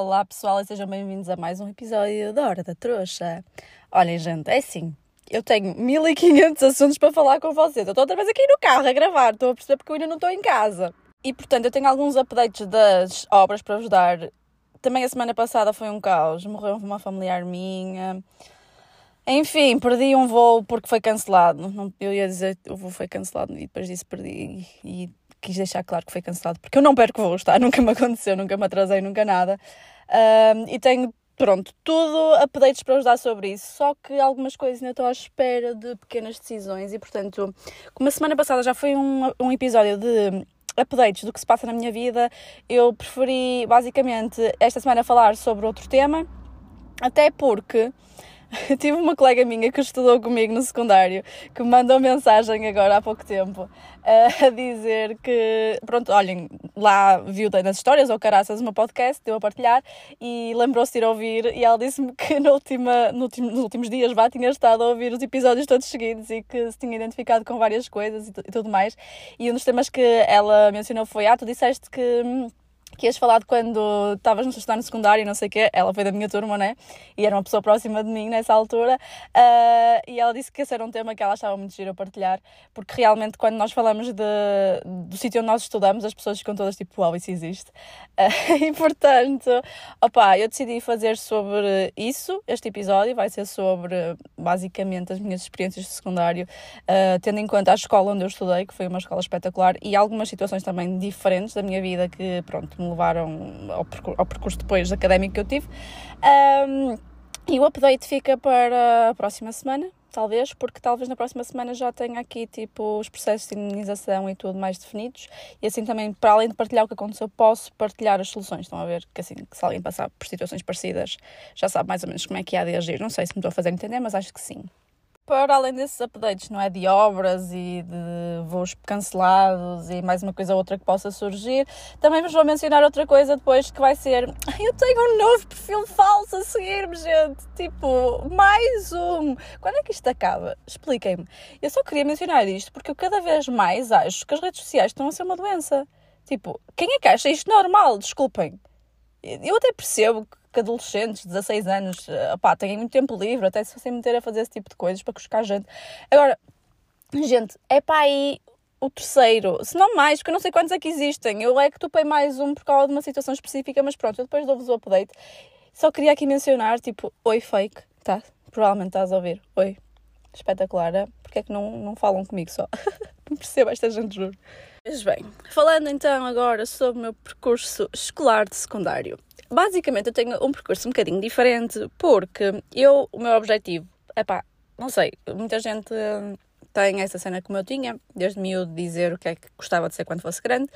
[0.00, 3.44] Olá pessoal e sejam bem-vindos a mais um episódio da Hora da Trouxa.
[3.92, 4.96] Olhem, gente, é assim.
[5.30, 7.86] Eu tenho 1500 assuntos para falar com vocês.
[7.86, 10.06] Eu estou outra vez aqui no carro a gravar, estou a perceber porque eu ainda
[10.06, 10.94] não estou em casa.
[11.22, 14.32] E portanto, eu tenho alguns updates das obras para vos dar.
[14.80, 18.24] Também a semana passada foi um caos, morreu uma familiar minha.
[19.26, 21.92] Enfim, perdi um voo porque foi cancelado.
[22.00, 24.66] Eu ia dizer o voo foi cancelado e depois disse perdi.
[24.82, 25.10] E
[25.40, 27.58] quis deixar claro que foi cancelado, porque eu não perco voos, tá?
[27.60, 29.58] Nunca me aconteceu, nunca me atrasei, nunca nada.
[30.54, 34.90] Um, e tenho, pronto, tudo updates para ajudar sobre isso, só que algumas coisas ainda
[34.90, 37.54] estou à espera de pequenas decisões e, portanto,
[37.94, 41.66] como a semana passada já foi um, um episódio de updates do que se passa
[41.66, 42.30] na minha vida,
[42.68, 46.26] eu preferi basicamente esta semana falar sobre outro tema,
[47.00, 47.92] até porque
[48.78, 51.22] tive uma colega minha que estudou comigo no secundário
[51.54, 53.68] que me mandou mensagem agora há pouco tempo
[54.02, 59.40] a dizer que, pronto, olhem, lá viu nas histórias ou caraças meu podcast, deu a
[59.40, 59.82] partilhar
[60.20, 63.90] e lembrou-se de ir ouvir e ela disse-me que no última, no último, nos últimos
[63.90, 67.44] dias vá tinha estado a ouvir os episódios todos seguidos e que se tinha identificado
[67.44, 68.96] com várias coisas e, e tudo mais.
[69.38, 72.48] E um dos temas que ela mencionou foi: Ah, tu disseste que hum,
[73.00, 73.80] que ias falar de quando
[74.14, 75.70] estavas no estudar no secundário e não sei o quê.
[75.72, 76.76] Ela foi da minha turma, né?
[77.16, 78.98] E era uma pessoa próxima de mim nessa altura.
[79.34, 81.94] Uh, e ela disse que esse era um tema que ela achava muito giro a
[81.94, 82.38] partilhar,
[82.74, 84.22] porque realmente quando nós falamos de,
[84.84, 87.70] do sítio onde nós estudamos, as pessoas ficam todas tipo, uau, wow, isso existe.
[88.18, 89.50] Uh, e portanto,
[90.02, 92.42] opá, eu decidi fazer sobre isso.
[92.46, 93.94] Este episódio vai ser sobre
[94.36, 96.46] basicamente as minhas experiências de secundário,
[96.82, 99.96] uh, tendo em conta a escola onde eu estudei, que foi uma escola espetacular, e
[99.96, 104.92] algumas situações também diferentes da minha vida que, pronto, levaram ao, percurso, ao percurso depois
[104.92, 105.66] académico que eu tive.
[106.68, 106.96] Um,
[107.48, 111.92] e o update fica para a próxima semana, talvez, porque talvez na próxima semana já
[111.92, 115.28] tenha aqui tipo os processos de imunização e tudo mais definidos
[115.60, 118.62] e assim também, para além de partilhar o que aconteceu, posso partilhar as soluções.
[118.62, 121.16] Estão a ver que assim, se alguém passar por situações parecidas,
[121.54, 123.00] já sabe mais ou menos como é que há de agir.
[123.00, 124.62] Não sei se me estou a fazer entender, mas acho que sim
[125.30, 126.68] para além desses updates, não é?
[126.68, 131.68] De obras e de voos cancelados e mais uma coisa ou outra que possa surgir,
[132.00, 134.24] também vos vou mencionar outra coisa depois que vai ser.
[134.58, 137.46] Eu tenho um novo perfil falso a seguir-me, gente!
[137.54, 139.36] Tipo, mais um!
[139.60, 140.58] Quando é que isto acaba?
[140.66, 141.28] Expliquem-me.
[141.62, 144.90] Eu só queria mencionar isto porque eu cada vez mais acho que as redes sociais
[144.90, 145.86] estão a ser uma doença.
[146.24, 147.98] Tipo, quem é que acha isto normal?
[147.98, 148.58] Desculpem.
[149.22, 153.62] Eu até percebo que que adolescentes, 16 anos, eh, opá, têm muito tempo livre, até
[153.62, 155.66] se fossem meter a fazer esse tipo de coisas para buscar gente.
[156.10, 156.38] Agora,
[157.14, 158.40] gente, é para aí
[158.80, 161.42] o terceiro, se não mais, porque eu não sei quantos é que existem.
[161.42, 164.24] Eu é que topei mais um por causa de uma situação específica, mas pronto, eu
[164.24, 165.12] depois dou-vos o update.
[165.72, 168.22] Só queria aqui mencionar, tipo, oi fake, tá?
[168.50, 169.40] Provavelmente estás a ouvir.
[169.54, 169.76] Oi,
[170.34, 171.06] espetacular, é?
[171.22, 172.66] porque é que não, não falam comigo só?
[173.30, 174.36] não percebo esta gente, juro.
[174.84, 179.18] Mas bem, falando então agora sobre o meu percurso escolar de secundário
[179.50, 184.44] basicamente eu tenho um percurso um bocadinho diferente, porque eu, o meu objetivo, é pá,
[184.78, 185.92] não sei, muita gente
[186.72, 189.96] tem essa cena como eu tinha, desde miúdo dizer o que é que gostava de
[189.96, 190.70] ser quando fosse grande.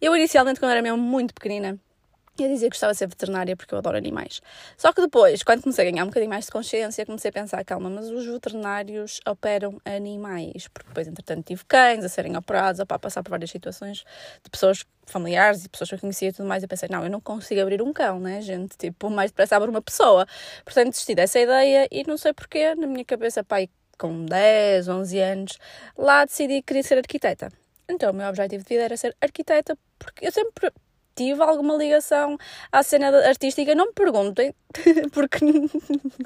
[0.00, 1.76] Eu inicialmente, quando era mesmo muito pequenina,
[2.38, 4.40] eu dizia que gostava de ser veterinária porque eu adoro animais.
[4.76, 7.64] Só que depois, quando comecei a ganhar um bocadinho mais de consciência, comecei a pensar,
[7.64, 10.68] calma, mas os veterinários operam animais.
[10.68, 14.04] Porque depois, entretanto, tive cães a serem operados, a passar por várias situações
[14.42, 16.62] de pessoas familiares e pessoas que eu conhecia e tudo mais.
[16.62, 18.76] Eu pensei, não, eu não consigo abrir um cão, né, gente?
[18.76, 20.26] Tipo, mais depressa abro uma pessoa.
[20.64, 23.68] Portanto, desisti dessa ideia e não sei porquê, na minha cabeça, pai,
[23.98, 25.58] com 10, 11 anos,
[25.96, 27.52] lá decidi que queria ser arquiteta.
[27.88, 30.72] Então, o meu objetivo de vida era ser arquiteta, porque eu sempre
[31.20, 32.38] tive alguma ligação
[32.72, 33.74] à cena artística.
[33.74, 34.54] Não me perguntem,
[35.12, 35.44] porque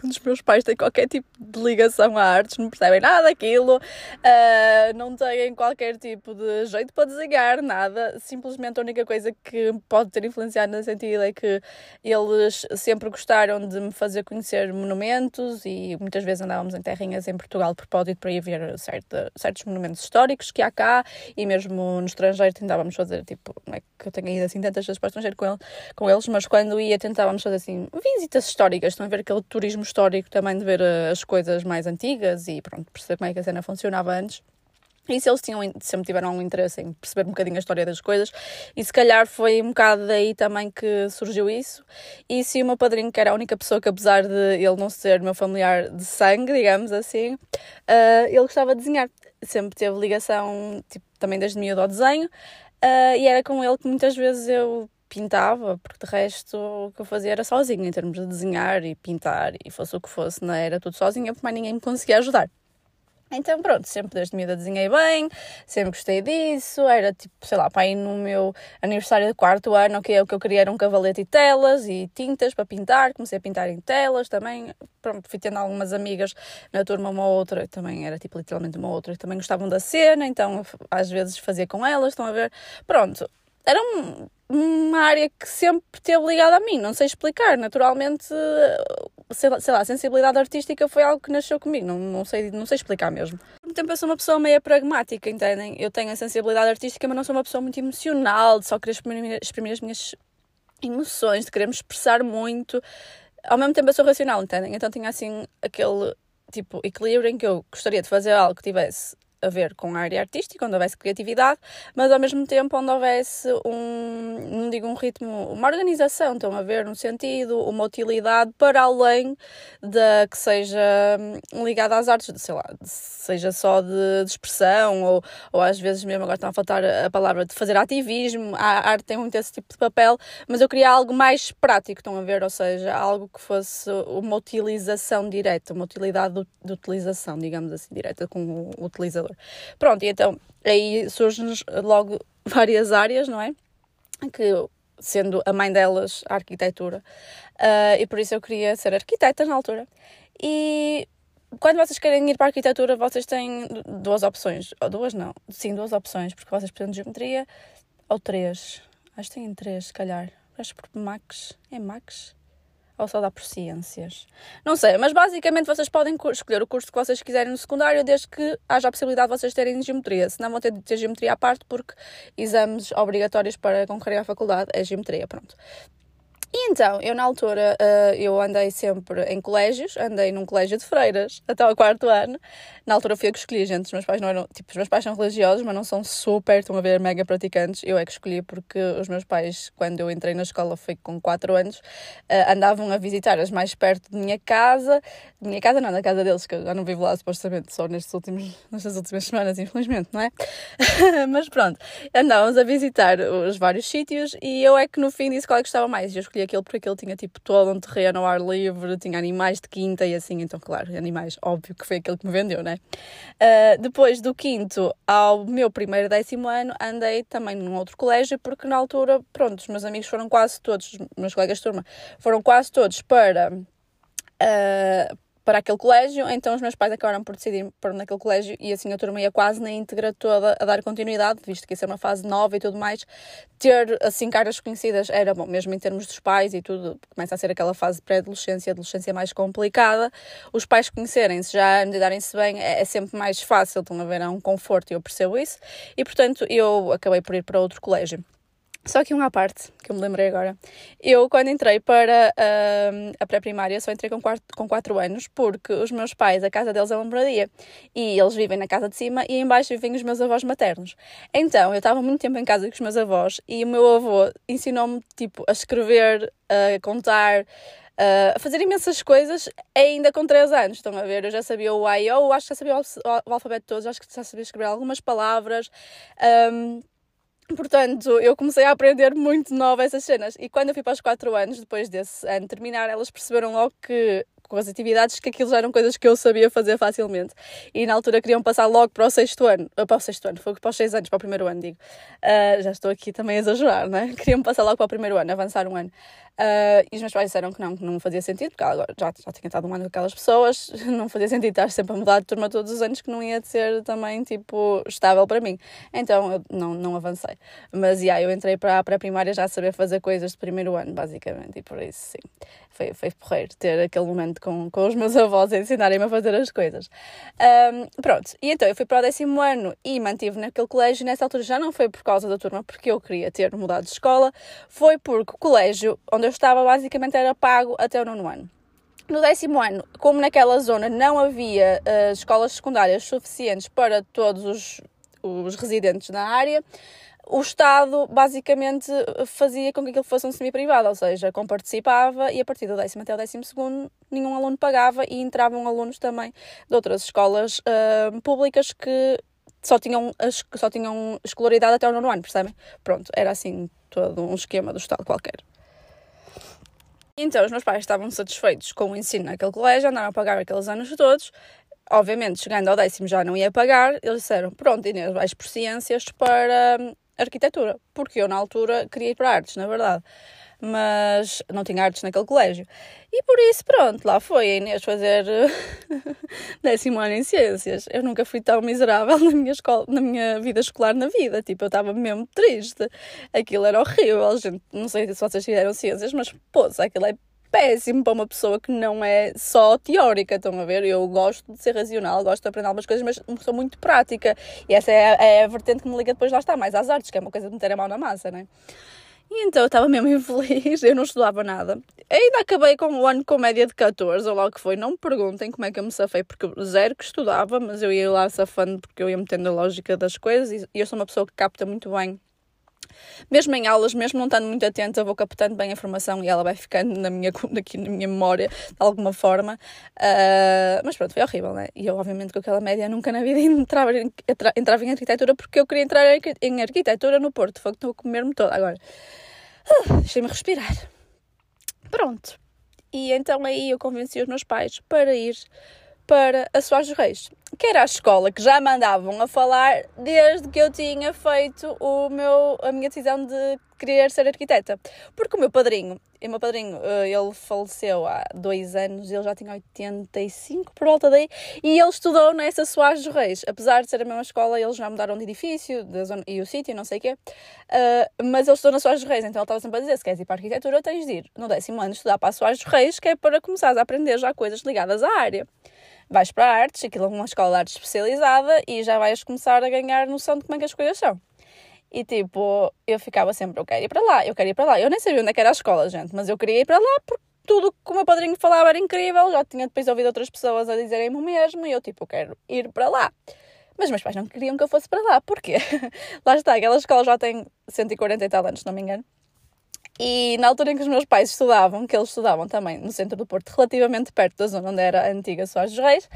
[0.04, 4.96] os meus pais têm qualquer tipo de ligação à artes, não percebem nada daquilo, uh,
[4.96, 8.20] não têm qualquer tipo de jeito para desenhar, nada.
[8.20, 11.60] Simplesmente a única coisa que pode ter influenciado nesse sentido é que
[12.04, 17.36] eles sempre gostaram de me fazer conhecer monumentos e muitas vezes andávamos em terrinhas em
[17.36, 21.04] Portugal por propósito para ir ver certos monumentos históricos que há cá
[21.36, 24.83] e mesmo no estrangeiro tentávamos fazer, tipo, não é que eu tenha ido assim tantas
[24.86, 25.58] vezes para o estrangeiro com, ele,
[25.94, 29.82] com eles, mas quando ia tentávamos fazer assim visitas históricas, estão a ver aquele turismo
[29.82, 33.40] histórico também de ver eh, as coisas mais antigas e pronto, perceber como é que
[33.40, 34.42] a cena funcionava antes.
[35.06, 38.00] E se eles tinham, sempre tiveram algum interesse em perceber um bocadinho a história das
[38.00, 38.32] coisas,
[38.74, 41.84] e se calhar foi um bocado daí também que surgiu isso.
[42.26, 44.88] E se o meu padrinho, que era a única pessoa que, apesar de ele não
[44.88, 49.10] ser meu familiar de sangue, digamos assim, uh, ele gostava de desenhar.
[49.42, 52.30] Sempre teve ligação, tipo, também desde miúdo ao desenho,
[52.84, 57.00] uh, e era com ele que muitas vezes eu pintava, porque de resto o que
[57.00, 60.44] eu fazia era sozinha, em termos de desenhar e pintar, e fosse o que fosse,
[60.44, 60.66] não é?
[60.66, 62.50] era tudo sozinha, porque mais ninguém me conseguia ajudar.
[63.36, 65.28] Então, pronto, sempre desde miúda desenhei bem,
[65.66, 66.82] sempre gostei disso.
[66.82, 70.40] Era tipo, sei lá, pai, no meu aniversário de quarto ano, que o que eu
[70.40, 73.12] queria era um cavalete e telas e tintas para pintar.
[73.12, 74.74] Comecei a pintar em telas também.
[75.02, 76.34] Pronto, fui tendo algumas amigas
[76.72, 79.78] na turma, uma ou outra, também era tipo literalmente uma outra, que também gostavam da
[79.80, 82.50] cena, então às vezes fazia com elas, estão a ver.
[82.86, 83.28] Pronto,
[83.66, 87.56] era um, uma área que sempre esteve ligada a mim, não sei explicar.
[87.56, 88.26] Naturalmente,
[89.30, 92.50] sei lá, sei lá, a sensibilidade artística foi algo que nasceu comigo, não, não, sei,
[92.50, 93.38] não sei explicar mesmo.
[93.62, 95.76] Ao mesmo tempo, eu sou uma pessoa meio pragmática, entendem?
[95.80, 98.92] Eu tenho a sensibilidade artística, mas não sou uma pessoa muito emocional, de só querer
[98.92, 100.14] exprimir, exprimir as minhas
[100.82, 102.82] emoções, de querer me expressar muito.
[103.44, 104.74] Ao mesmo tempo, eu sou racional, entendem?
[104.74, 106.14] Então, tinha assim aquele
[106.52, 110.00] tipo equilíbrio em que eu gostaria de fazer algo que tivesse a ver com a
[110.00, 111.60] área artística, onde houvesse criatividade,
[111.94, 116.62] mas ao mesmo tempo onde houvesse um, não digo um ritmo, uma organização, estão a
[116.62, 119.36] ver, um sentido, uma utilidade para além
[119.82, 120.80] da que seja
[121.52, 126.04] hum, ligada às artes, sei lá, seja só de, de expressão ou, ou às vezes
[126.04, 129.52] mesmo agora estão a faltar a palavra de fazer ativismo, a arte tem muito esse
[129.52, 130.16] tipo de papel,
[130.48, 134.36] mas eu queria algo mais prático, estão a ver, ou seja, algo que fosse uma
[134.36, 139.33] utilização direta, uma utilidade de, de utilização, digamos assim, direta com o utilizador.
[139.78, 141.52] Pronto, e então aí surgem
[141.82, 143.52] logo várias áreas, não é?
[144.32, 144.52] Que
[144.98, 147.02] sendo a mãe delas a arquitetura,
[147.56, 149.86] uh, e por isso eu queria ser arquiteta na altura.
[150.42, 151.06] E
[151.60, 153.68] quando vocês querem ir para a arquitetura, vocês têm
[154.02, 157.46] duas opções, ou duas não, sim, duas opções, porque vocês precisam de geometria,
[158.08, 158.82] ou três,
[159.16, 162.34] acho que têm três, se calhar, acho que por Max, é Max?
[162.96, 164.26] Ou só dá por ciências?
[164.64, 168.28] Não sei, mas basicamente vocês podem escolher o curso que vocês quiserem no secundário, desde
[168.28, 170.28] que haja a possibilidade de vocês terem geometria.
[170.30, 171.94] Senão vão ter de ter geometria à parte, porque
[172.36, 175.56] exames obrigatórios para concorrer à faculdade é geometria, pronto.
[176.56, 180.84] E então, eu na altura, uh, eu andei sempre em colégios, andei num colégio de
[180.84, 182.38] freiras até o quarto ano.
[182.86, 184.88] Na altura fui eu que escolhi, gente, os meus pais não eram, tipo, os meus
[184.88, 187.82] pais são religiosos, mas não são super, estão a ver, mega praticantes.
[187.84, 191.20] Eu é que escolhi porque os meus pais, quando eu entrei na escola, foi com
[191.20, 195.00] 4 anos, uh, andavam a visitar as mais perto de minha casa,
[195.42, 197.88] de minha casa não, da casa deles, que eu já não vivo lá supostamente, só
[197.88, 200.30] nestes últimos, nestas últimas semanas, infelizmente, não é?
[201.28, 201.80] mas pronto,
[202.14, 205.62] andávamos a visitar os vários sítios e eu é que no fim disse qual é
[205.62, 206.14] que gostava mais.
[206.14, 209.60] Eu escolhi aquele porque aquele tinha tipo todo um terreno ao ar livre, tinha animais
[209.60, 212.78] de quinta e assim, então claro, animais, óbvio que foi aquele que me vendeu, né?
[213.34, 218.66] Uh, depois do quinto ao meu primeiro décimo ano, andei também num outro colégio, porque
[218.66, 221.84] na altura, pronto, os meus amigos foram quase todos, os meus colegas de turma,
[222.18, 223.52] foram quase todos para.
[223.52, 228.72] Uh, para aquele colégio, então os meus pais acabaram por decidir pôr naquele colégio e
[228.72, 231.86] assim a turma ia quase na íntegra toda a dar continuidade, visto que ia ser
[231.86, 233.04] uma fase nova e tudo mais.
[233.58, 237.38] Ter assim caras conhecidas era bom, mesmo em termos dos pais e tudo, começa a
[237.38, 240.10] ser aquela fase pré-adolescência, adolescência mais complicada.
[240.52, 244.22] Os pais conhecerem-se já, de darem-se bem, é, é, sempre mais fácil, estão a ver,
[244.22, 245.58] é um conforto e eu percebo isso.
[245.96, 248.24] E portanto eu acabei por ir para outro colégio.
[248.86, 250.56] Só que uma parte, que eu me lembrei agora.
[251.00, 255.72] Eu, quando entrei para uh, a pré-primária, só entrei com 4 com quatro anos, porque
[255.72, 257.48] os meus pais, a casa deles é uma moradia.
[257.94, 260.96] E eles vivem na casa de cima e embaixo vivem os meus avós maternos.
[261.32, 264.30] Então, eu estava muito tempo em casa com os meus avós e o meu avô
[264.46, 267.46] ensinou-me, tipo, a escrever, a contar,
[268.36, 270.76] a fazer imensas coisas ainda com 3 anos.
[270.76, 271.24] Estão a ver?
[271.24, 272.76] Eu já sabia o A e O, acho que já sabia
[273.26, 275.70] o alfabeto todo, acho que já sabia escrever algumas palavras.
[276.52, 276.82] Um,
[277.56, 280.34] Portanto, eu comecei a aprender muito nova essas cenas.
[280.38, 283.74] E quando eu fui para os 4 anos, depois desse ano terminar, elas perceberam logo
[283.82, 287.34] que com as atividades que aquilo já eram coisas que eu sabia fazer facilmente.
[287.72, 290.38] E na altura queriam passar logo para o sexto ano, uh, para o sexto ano,
[290.38, 291.78] foi para os seis anos, para o primeiro ano, digo.
[292.22, 294.14] Uh, já estou aqui também a exagerar, né?
[294.16, 295.90] Queriam passar logo para o primeiro ano, avançar um ano.
[296.38, 299.06] Uh, e os meus pais disseram que não, que não fazia sentido, porque agora já,
[299.06, 302.18] já tinha estado um ano com aquelas pessoas, não fazia sentido estar sempre a mudar
[302.20, 305.56] de turma todos os anos, que não ia ser também, tipo, estável para mim.
[305.92, 307.38] Então eu não, não avancei.
[307.70, 310.92] Mas, yeah, eu entrei para a pré-primária já a saber fazer coisas de primeiro ano,
[310.92, 312.46] basicamente, e por isso, sim.
[312.70, 316.34] Foi, foi porreiro ter aquele momento com, com os meus avós a ensinarem-me a fazer
[316.34, 316.90] as coisas.
[317.72, 321.24] Um, pronto, e então eu fui para o décimo ano e mantive naquele colégio, nessa
[321.24, 324.32] altura já não foi por causa da turma, porque eu queria ter mudado de escola,
[324.68, 328.50] foi porque o colégio onde onde eu estava basicamente era pago até o nono ano.
[329.08, 334.80] No décimo ano, como naquela zona não havia uh, escolas secundárias suficientes para todos os,
[335.22, 336.64] os residentes na área,
[337.26, 338.90] o Estado basicamente
[339.26, 343.02] fazia com que aquilo fosse um semi-privado, ou seja, comparticipava e a partir do décimo
[343.02, 346.32] até o décimo segundo nenhum aluno pagava e entravam alunos também
[346.68, 349.18] de outras escolas uh, públicas que
[349.62, 350.12] só tinham,
[350.54, 352.54] só tinham escolaridade até o nono ano, percebem?
[352.82, 355.44] Pronto, era assim todo um esquema do Estado qualquer.
[357.16, 360.66] Então, os meus pais estavam satisfeitos com o ensino naquele colégio, andaram a pagar aqueles
[360.68, 361.30] anos todos,
[361.90, 366.06] obviamente, chegando ao décimo já não ia pagar, eles disseram: Pronto, Inês, vais por ciências
[366.06, 367.78] para hum, arquitetura.
[367.94, 370.02] Porque eu, na altura, queria ir para artes, na verdade.
[370.64, 372.66] Mas não tinha artes naquele colégio.
[373.12, 375.24] E por isso, pronto, lá foi a Inês fazer
[376.62, 377.86] décimo ano em ciências.
[377.92, 381.42] Eu nunca fui tão miserável na minha, escola, na minha vida escolar na vida.
[381.42, 382.88] Tipo, eu estava mesmo triste.
[383.32, 384.62] Aquilo era horrível, gente.
[384.72, 387.14] Não sei se vocês fizeram ciências, mas, pô, aquilo é
[387.54, 390.82] péssimo para uma pessoa que não é só teórica, estão a ver?
[390.82, 394.36] Eu gosto de ser racional, gosto de aprender algumas coisas, mas sou muito prática.
[394.68, 396.90] E essa é a, é a vertente que me liga depois, lá está, mais às
[396.90, 398.48] artes, que é uma coisa de meter a mão na massa, né?
[399.36, 401.80] E então eu estava mesmo infeliz, eu não estudava nada.
[402.08, 404.76] Ainda acabei com o ano com média de 14, ou logo que foi.
[404.76, 407.92] Não me perguntem como é que eu me safei, porque zero que estudava, mas eu
[407.92, 411.06] ia lá safando porque eu ia metendo a lógica das coisas e eu sou uma
[411.06, 412.20] pessoa que capta muito bem
[413.30, 416.42] mesmo em aulas, mesmo não estando muito atenta, vou captando bem a informação e ela
[416.42, 419.58] vai ficando na minha, aqui na minha memória de alguma forma.
[419.98, 421.68] Uh, mas pronto, foi horrível, né?
[421.74, 423.90] E eu, obviamente, com aquela média, nunca na vida entrava
[424.56, 426.04] entrava em arquitetura porque eu queria entrar
[426.42, 427.60] em arquitetura no Porto.
[427.60, 428.76] Foi que estou a comer-me toda agora.
[429.68, 430.88] Uh, Deixei-me respirar.
[431.90, 432.38] Pronto.
[432.92, 435.36] E então aí eu convenci os meus pais para ir
[436.06, 440.58] para a Soares Reis, que era a escola que já mandavam a falar desde que
[440.58, 444.78] eu tinha feito o meu, a minha decisão de querer ser arquiteta.
[445.16, 449.34] Porque o meu padrinho, o meu padrinho, eh, ele faleceu há dois anos, ele já
[449.34, 451.28] tinha 85 por volta daí,
[451.62, 453.44] e ele estudou nessa Soares dos Reis.
[453.46, 456.46] Apesar de ser a mesma escola, eles já mudaram de edifício de zona, e o
[456.46, 459.44] sítio, não sei o quê, uh, mas ele estudou na Soares dos Reis, então ele
[459.44, 461.80] estava sempre a dizer, se queres ir para a arquitetura, tens de ir no décimo
[461.80, 464.60] ano estudar para a Soares dos Reis, que é para começares a aprender já coisas
[464.60, 465.46] ligadas à área
[466.08, 469.68] vais para artes, aquilo é uma escola de artes especializada e já vais começar a
[469.68, 471.20] ganhar noção de como é que as coisas são.
[471.92, 474.80] E tipo, eu ficava sempre, eu quero ir para lá, eu quero ir para lá.
[474.80, 476.78] Eu nem sabia onde é que era a escola, gente, mas eu queria ir para
[476.78, 480.30] lá porque tudo que o meu padrinho falava era incrível, já tinha depois ouvido outras
[480.30, 483.12] pessoas a dizerem o mesmo e eu tipo, eu quero ir para lá.
[483.78, 485.56] Mas meus pais não queriam que eu fosse para lá, porquê?
[486.24, 489.04] lá está, aquela escola já tem 140 e tal anos, se não me engano.
[489.98, 493.16] E na altura em que os meus pais estudavam, que eles estudavam também no centro
[493.16, 496.08] do Porto, relativamente perto da zona onde era a antiga Soares dos Reis,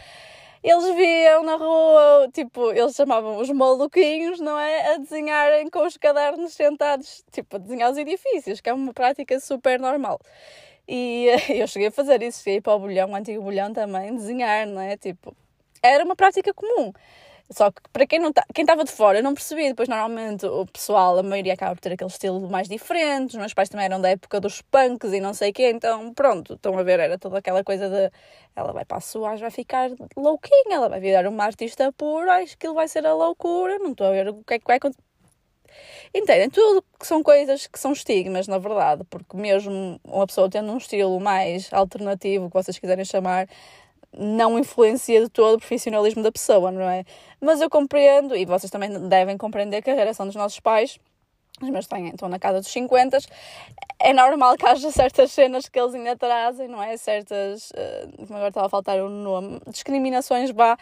[0.62, 4.94] eles viam na rua, tipo, eles chamavam os maluquinhos, não é?
[4.94, 9.38] A desenharem com os cadernos sentados, tipo, a desenhar os edifícios, que é uma prática
[9.38, 10.20] super normal.
[10.88, 14.66] E eu cheguei a fazer isso, cheguei para o bolhão, o antigo bolhão também, desenhar,
[14.66, 14.97] não é?
[14.97, 15.37] Tipo,
[15.82, 16.92] era uma prática comum.
[17.50, 19.68] Só que para quem não tá, quem estava de fora, eu não percebi.
[19.68, 23.30] Depois, normalmente, o pessoal, a maioria acaba por ter aquele estilo mais diferente.
[23.30, 25.70] Os meus pais também eram da época dos punks e não sei o quê.
[25.70, 28.10] Então, pronto, estão a ver, era toda aquela coisa de
[28.54, 32.58] ela vai para a sua, vai ficar louquinha, ela vai virar uma artista pura, acho
[32.58, 33.78] que ele vai ser a loucura.
[33.78, 35.02] Não estou a ver o que é que vai acontecer.
[36.14, 36.50] Entendem?
[36.50, 40.78] Tudo que são coisas que são estigmas, na verdade, porque mesmo uma pessoa tendo um
[40.78, 43.48] estilo mais alternativo, que vocês quiserem chamar,
[44.16, 47.04] não influencia de todo o profissionalismo da pessoa, não é?
[47.40, 50.98] Mas eu compreendo, e vocês também devem compreender que a geração dos nossos pais,
[51.60, 53.18] os meus têm, estão na casa dos 50,
[53.98, 56.96] é normal que haja certas cenas que eles ainda trazem, não é?
[56.96, 60.78] Certas, uh, agora estava a faltar o um nome, discriminações, vá,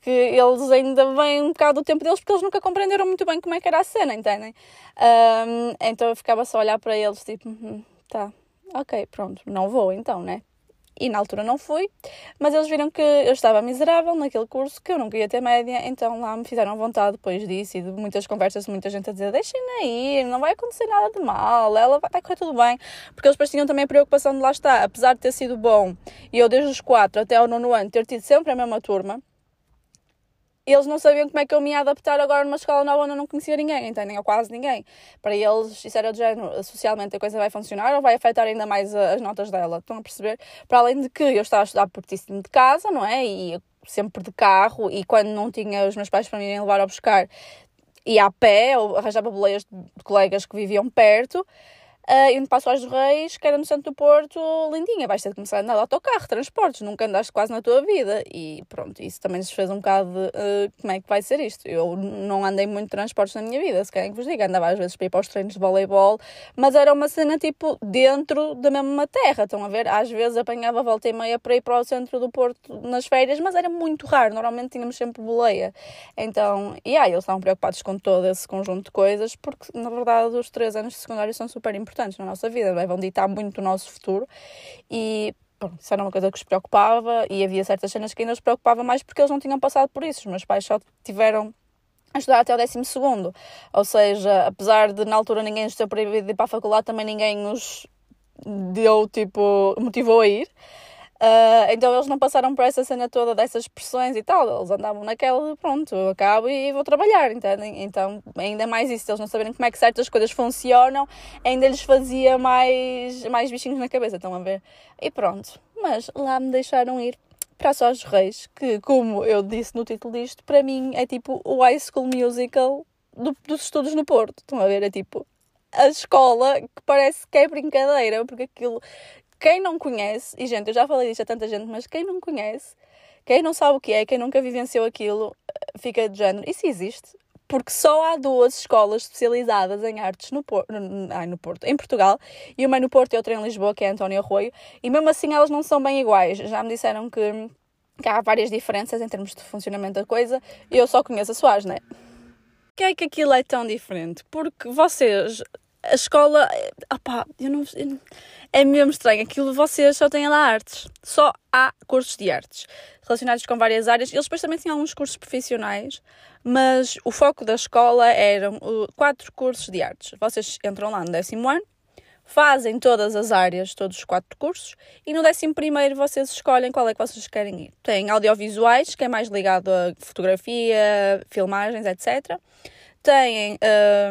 [0.00, 3.40] que eles ainda vêm um bocado do tempo deles porque eles nunca compreenderam muito bem
[3.40, 4.54] como é que era a cena, entendem?
[4.96, 8.32] Um, então eu ficava só a olhar para eles, tipo, hum, tá,
[8.74, 10.42] ok, pronto, não vou então, né?
[11.00, 11.88] E na altura não fui,
[12.38, 15.86] mas eles viram que eu estava miserável naquele curso, que eu não queria ter média,
[15.86, 19.12] então lá me fizeram vontade depois disso e de muitas conversas de muita gente a
[19.12, 22.78] dizer deixem-na ir, não vai acontecer nada de mal, ela vai, vai correr tudo bem,
[23.14, 25.94] porque eles depois tinham também a preocupação de lá estar, apesar de ter sido bom,
[26.32, 29.20] e eu desde os 4 até ao nono ano ter tido sempre a mesma turma,
[30.72, 33.12] eles não sabiam como é que eu me ia adaptar agora numa escola nova onde
[33.12, 34.16] eu não conhecia ninguém, entendem?
[34.18, 34.84] Ou quase ninguém.
[35.22, 38.66] Para eles, isso era do género, socialmente a coisa vai funcionar ou vai afetar ainda
[38.66, 39.78] mais as notas dela?
[39.78, 40.38] Estão a perceber?
[40.66, 43.24] Para além de que eu estava a estudar pertíssimo de casa, não é?
[43.24, 46.86] E sempre de carro, e quando não tinha os meus pais para me levar a
[46.86, 47.28] buscar,
[48.04, 51.46] ia a pé, ou arranjava boleias de colegas que viviam perto.
[52.08, 54.40] Uh, no Passo aos Reis, que era no centro do Porto,
[54.72, 57.82] lindinha, vais ter de começar a andar de autocarro, transportes, nunca andaste quase na tua
[57.84, 58.24] vida.
[58.32, 61.38] E pronto, isso também se fez um bocado de uh, como é que vai ser
[61.38, 61.68] isto.
[61.68, 64.68] Eu não andei muito de transportes na minha vida, se querem que vos diga, andava
[64.68, 66.18] às vezes para ir para os treinos de voleibol,
[66.56, 69.86] mas era uma cena tipo dentro da mesma terra, estão a ver?
[69.86, 73.38] Às vezes apanhava volta e meia para ir para o centro do Porto nas férias,
[73.38, 75.74] mas era muito raro, normalmente tínhamos sempre boleia.
[76.16, 80.34] Então, e aí eles estavam preocupados com todo esse conjunto de coisas, porque na verdade
[80.38, 82.86] os três anos de secundário são super importantes importantes na nossa vida, é?
[82.86, 84.26] vão ditar muito o nosso futuro
[84.88, 88.32] e bom, isso era uma coisa que os preocupava e havia certas cenas que ainda
[88.32, 90.20] os preocupava mais porque eles não tinham passado por isso.
[90.20, 91.52] Os meus pais só tiveram
[92.14, 93.34] a estudar até o décimo segundo,
[93.72, 96.86] ou seja, apesar de na altura ninguém nos ter proibido de ir para a faculdade,
[96.86, 97.86] também ninguém nos
[98.72, 100.48] deu, tipo, motivou a ir.
[101.20, 105.02] Uh, então eles não passaram por essa cena toda dessas pressões e tal, eles andavam
[105.02, 107.82] naquela, pronto, eu acabo e vou trabalhar, entendem?
[107.82, 111.08] Então, ainda mais isso, eles não saberem como é que certas coisas funcionam,
[111.44, 114.62] ainda lhes fazia mais, mais bichinhos na cabeça, estão a ver?
[115.02, 117.18] E pronto, mas lá me deixaram ir
[117.58, 121.40] para Só os Reis, que, como eu disse no título disto, para mim é tipo
[121.44, 124.84] o High School Musical do, dos estudos no Porto, estão a ver?
[124.84, 125.26] É tipo
[125.72, 128.80] a escola que parece que é brincadeira, porque aquilo
[129.38, 132.20] quem não conhece, e gente, eu já falei disto a tanta gente, mas quem não
[132.20, 132.74] conhece,
[133.24, 135.34] quem não sabe o que é, quem nunca vivenciou aquilo,
[135.78, 136.48] fica de género.
[136.48, 137.16] Isso existe.
[137.46, 142.18] Porque só há duas escolas especializadas em artes no Porto, no Porto, em Portugal,
[142.58, 144.52] e uma é no Porto e outra em Lisboa, que é António Arroio,
[144.82, 146.36] e mesmo assim elas não são bem iguais.
[146.38, 147.48] Já me disseram que,
[148.02, 151.34] que há várias diferenças em termos de funcionamento da coisa, e eu só conheço a
[151.34, 151.78] Soares, né?
[152.78, 154.22] que é que aquilo é tão diferente?
[154.30, 155.42] Porque vocês
[155.82, 156.48] a escola,
[156.92, 157.98] opá, eu não, eu,
[158.52, 159.22] é mesmo estranho.
[159.22, 160.88] Aquilo vocês só têm lá artes.
[161.02, 162.66] Só há cursos de artes
[163.02, 164.12] relacionados com várias áreas.
[164.12, 166.02] Eles depois também tinham alguns cursos profissionais,
[166.44, 170.12] mas o foco da escola eram uh, quatro cursos de artes.
[170.20, 171.62] Vocês entram lá no décimo ano,
[172.24, 174.74] fazem todas as áreas, todos os quatro cursos,
[175.06, 177.72] e no décimo primeiro vocês escolhem qual é que vocês querem ir.
[177.82, 182.38] Tem audiovisuais, que é mais ligado a fotografia, filmagens, etc
[183.02, 183.58] têm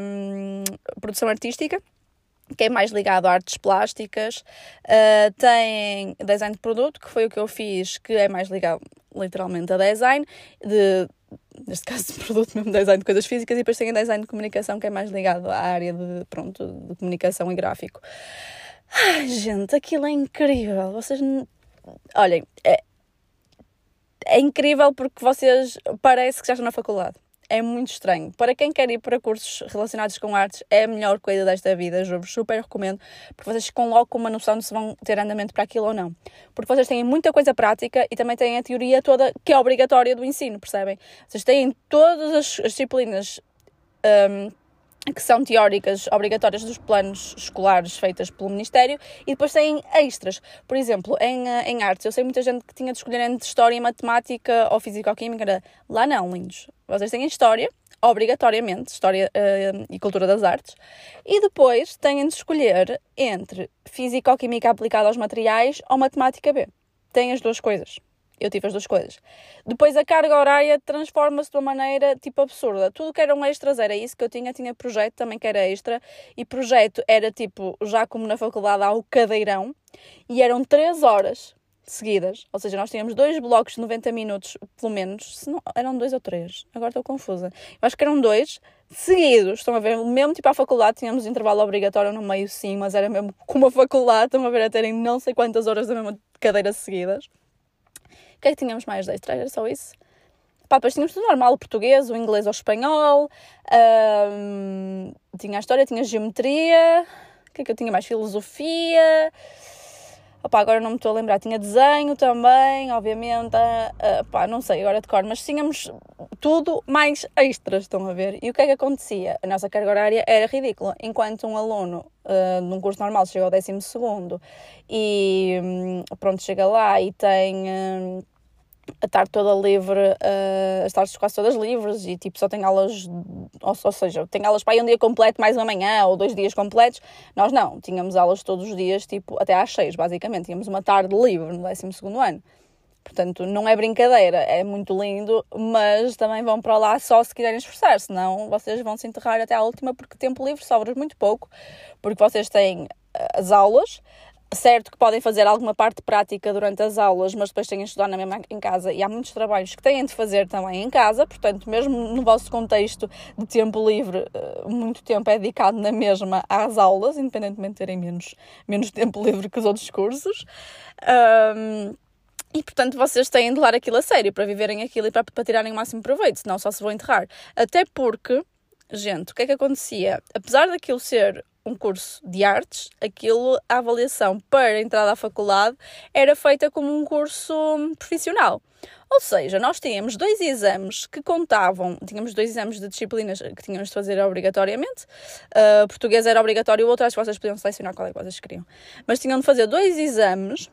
[0.01, 0.63] hum,
[0.99, 1.81] produção artística,
[2.55, 4.43] que é mais ligado a artes plásticas,
[4.85, 8.81] uh, têm design de produto, que foi o que eu fiz, que é mais ligado
[9.15, 10.25] literalmente a design,
[10.63, 11.07] de,
[11.67, 14.79] neste caso de produto mesmo, design de coisas físicas, e depois tem design de comunicação,
[14.79, 17.99] que é mais ligado à área de, pronto, de comunicação e gráfico.
[18.91, 20.93] Ai, gente, aquilo é incrível.
[20.93, 21.19] Vocês.
[22.15, 22.81] Olhem, é,
[24.25, 27.17] é incrível porque vocês parece que já estão na faculdade
[27.49, 28.31] é muito estranho.
[28.35, 32.03] Para quem quer ir para cursos relacionados com artes, é a melhor coisa desta vida,
[32.03, 32.99] juro super recomendo,
[33.35, 36.15] porque vocês colocam uma noção de se vão ter andamento para aquilo ou não.
[36.53, 40.15] Porque vocês têm muita coisa prática e também têm a teoria toda que é obrigatória
[40.15, 40.97] do ensino, percebem?
[41.27, 43.39] Vocês têm todas as, as disciplinas.
[44.29, 44.51] Um,
[45.13, 50.41] que são teóricas obrigatórias dos planos escolares feitas pelo Ministério e depois têm extras.
[50.67, 53.47] Por exemplo, em, eh, em artes, eu sei muita gente que tinha de escolher entre
[53.47, 55.63] História Matemática ou Físico-Química.
[55.89, 56.67] Lá não, lindos.
[56.87, 57.69] Vocês têm História,
[58.01, 60.75] obrigatoriamente, História uh, e Cultura das Artes,
[61.25, 66.67] e depois têm de escolher entre Físico-Química aplicada aos materiais ou Matemática B.
[67.11, 67.99] Têm as duas coisas.
[68.39, 69.19] Eu tive as duas coisas.
[69.65, 72.91] Depois a carga horária transforma-se de uma maneira tipo absurda.
[72.91, 74.53] Tudo que eram extras era isso que eu tinha.
[74.53, 75.99] Tinha projeto também que era extra.
[76.35, 79.75] E projeto era tipo, já como na faculdade há o cadeirão.
[80.29, 82.45] E eram três horas seguidas.
[82.51, 85.39] Ou seja, nós tínhamos dois blocos de 90 minutos, pelo menos.
[85.39, 86.65] Se não, eram dois ou três.
[86.75, 87.47] Agora estou confusa.
[87.47, 88.59] Eu acho que eram dois
[88.91, 89.59] seguidos.
[89.59, 89.97] Estão a ver?
[89.97, 92.77] Mesmo tipo à faculdade tínhamos intervalo obrigatório no meio, sim.
[92.77, 94.25] Mas era mesmo como a faculdade.
[94.25, 97.27] Estão a ver a terem não sei quantas horas da mesma cadeira seguidas.
[98.37, 99.35] O que é que tínhamos mais de extra?
[99.35, 99.93] Era só isso?
[100.69, 103.29] Pá, depois tínhamos tudo normal, o português, o inglês ou espanhol,
[105.39, 107.05] tinha a história, tinha a geometria,
[107.49, 108.05] o que é que eu tinha mais?
[108.05, 109.31] Filosofia,
[110.43, 115.01] Opa, agora não me estou a lembrar, tinha desenho também, obviamente, uh, não sei agora
[115.01, 115.91] de cor, mas tínhamos
[116.39, 118.37] tudo mais extras, estão a ver?
[118.41, 119.37] E o que é que acontecia?
[119.41, 123.51] A nossa carga horária era ridícula, enquanto um aluno uh, num curso normal chega ao
[123.51, 123.73] 12
[124.89, 127.69] e um, pronto, chega lá e tem...
[127.69, 128.21] Um,
[129.01, 133.07] a estar toda livre, uh, as tardes quase todas livres e tipo só tem aulas,
[133.61, 136.33] ou, ou seja, tem aulas para ir um dia completo mais uma manhã ou dois
[136.35, 137.01] dias completos.
[137.35, 140.45] Nós não, tínhamos aulas todos os dias, tipo até às seis, basicamente.
[140.45, 141.87] Tínhamos uma tarde livre no 12
[142.19, 142.41] ano.
[143.07, 147.57] Portanto, não é brincadeira, é muito lindo, mas também vão para lá só se quiserem
[147.57, 151.49] esforçar, senão vocês vão se enterrar até à última, porque tempo livre sobra muito pouco,
[152.01, 152.85] porque vocês têm
[153.33, 154.01] as aulas,
[154.53, 158.07] Certo que podem fazer alguma parte prática durante as aulas, mas depois têm de estudar
[158.07, 161.27] na mesma em casa e há muitos trabalhos que têm de fazer também em casa,
[161.27, 166.45] portanto, mesmo no vosso contexto de tempo livre, eh, muito tempo é dedicado na mesma
[166.47, 170.45] às aulas, independentemente de terem menos, menos tempo livre que os outros cursos.
[171.03, 171.93] Um,
[172.53, 175.43] e portanto vocês têm de levar aquilo a sério para viverem aquilo e para, para
[175.43, 177.27] tirarem o máximo proveito, senão só se vão enterrar.
[177.53, 178.41] Até porque,
[178.93, 180.23] gente, o que é que acontecia?
[180.33, 185.75] Apesar daquilo ser um curso de artes, aquilo, a avaliação para a entrada à faculdade
[186.13, 187.53] era feita como um curso
[187.99, 188.61] profissional.
[189.09, 193.89] Ou seja, nós tínhamos dois exames que contavam, tínhamos dois exames de disciplinas que tínhamos
[193.89, 195.05] de fazer obrigatoriamente.
[195.55, 198.39] Uh, português era obrigatório, o outro acho que vocês podiam selecionar qual é que vocês
[198.39, 198.65] queriam.
[199.05, 200.69] Mas tinham de fazer dois exames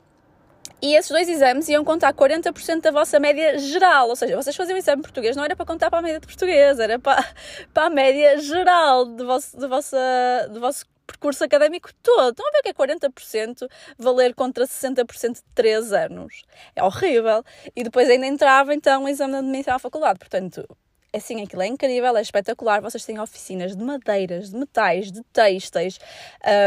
[0.83, 4.09] e esses dois exames iam contar 40% da vossa média geral.
[4.09, 6.27] Ou seja, vocês faziam o exame português, não era para contar para a média de
[6.27, 7.25] português, era para,
[7.73, 9.97] para a média geral do vosso, do vossa,
[10.51, 12.31] do vosso percurso académico todo.
[12.31, 16.43] Estão a ver que é 40% valer contra 60% de 3 anos.
[16.75, 17.43] É horrível.
[17.75, 20.19] E depois ainda entrava então o exame de admissão à faculdade.
[20.19, 20.67] Portanto,
[21.15, 22.81] assim, aquilo é incrível, é espetacular.
[22.81, 25.99] Vocês têm oficinas de madeiras, de metais, de têxteis,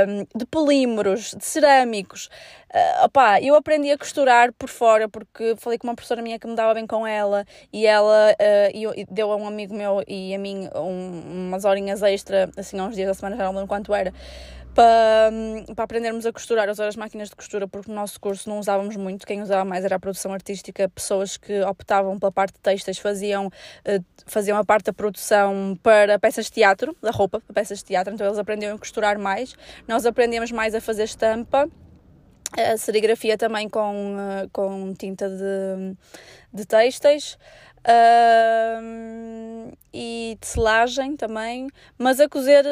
[0.07, 2.29] um, de polímeros, de cerâmicos.
[2.73, 6.45] Uh, opá, eu aprendi a costurar por fora porque falei com uma professora minha que
[6.45, 10.37] me dava bem com ela e ela uh, deu a um amigo meu e a
[10.37, 13.93] mim um, umas horinhas extra, assim, há uns dias da semana, já não lembro quanto
[13.93, 14.13] era
[14.77, 15.31] para,
[15.73, 18.59] para aprendermos a costurar, a usar as máquinas de costura, porque no nosso curso não
[18.59, 22.59] usávamos muito, quem usava mais era a produção artística, pessoas que optavam pela parte de
[22.59, 23.49] textos faziam,
[23.83, 27.85] eh, faziam a parte da produção para peças de teatro, da roupa, para peças de
[27.85, 29.55] teatro, então eles aprendiam a costurar mais,
[29.87, 31.67] nós aprendemos mais a fazer estampa,
[32.55, 35.97] a serigrafia também com, eh, com tinta de,
[36.53, 36.65] de
[37.87, 42.65] uh, e selagem também, mas a cozer,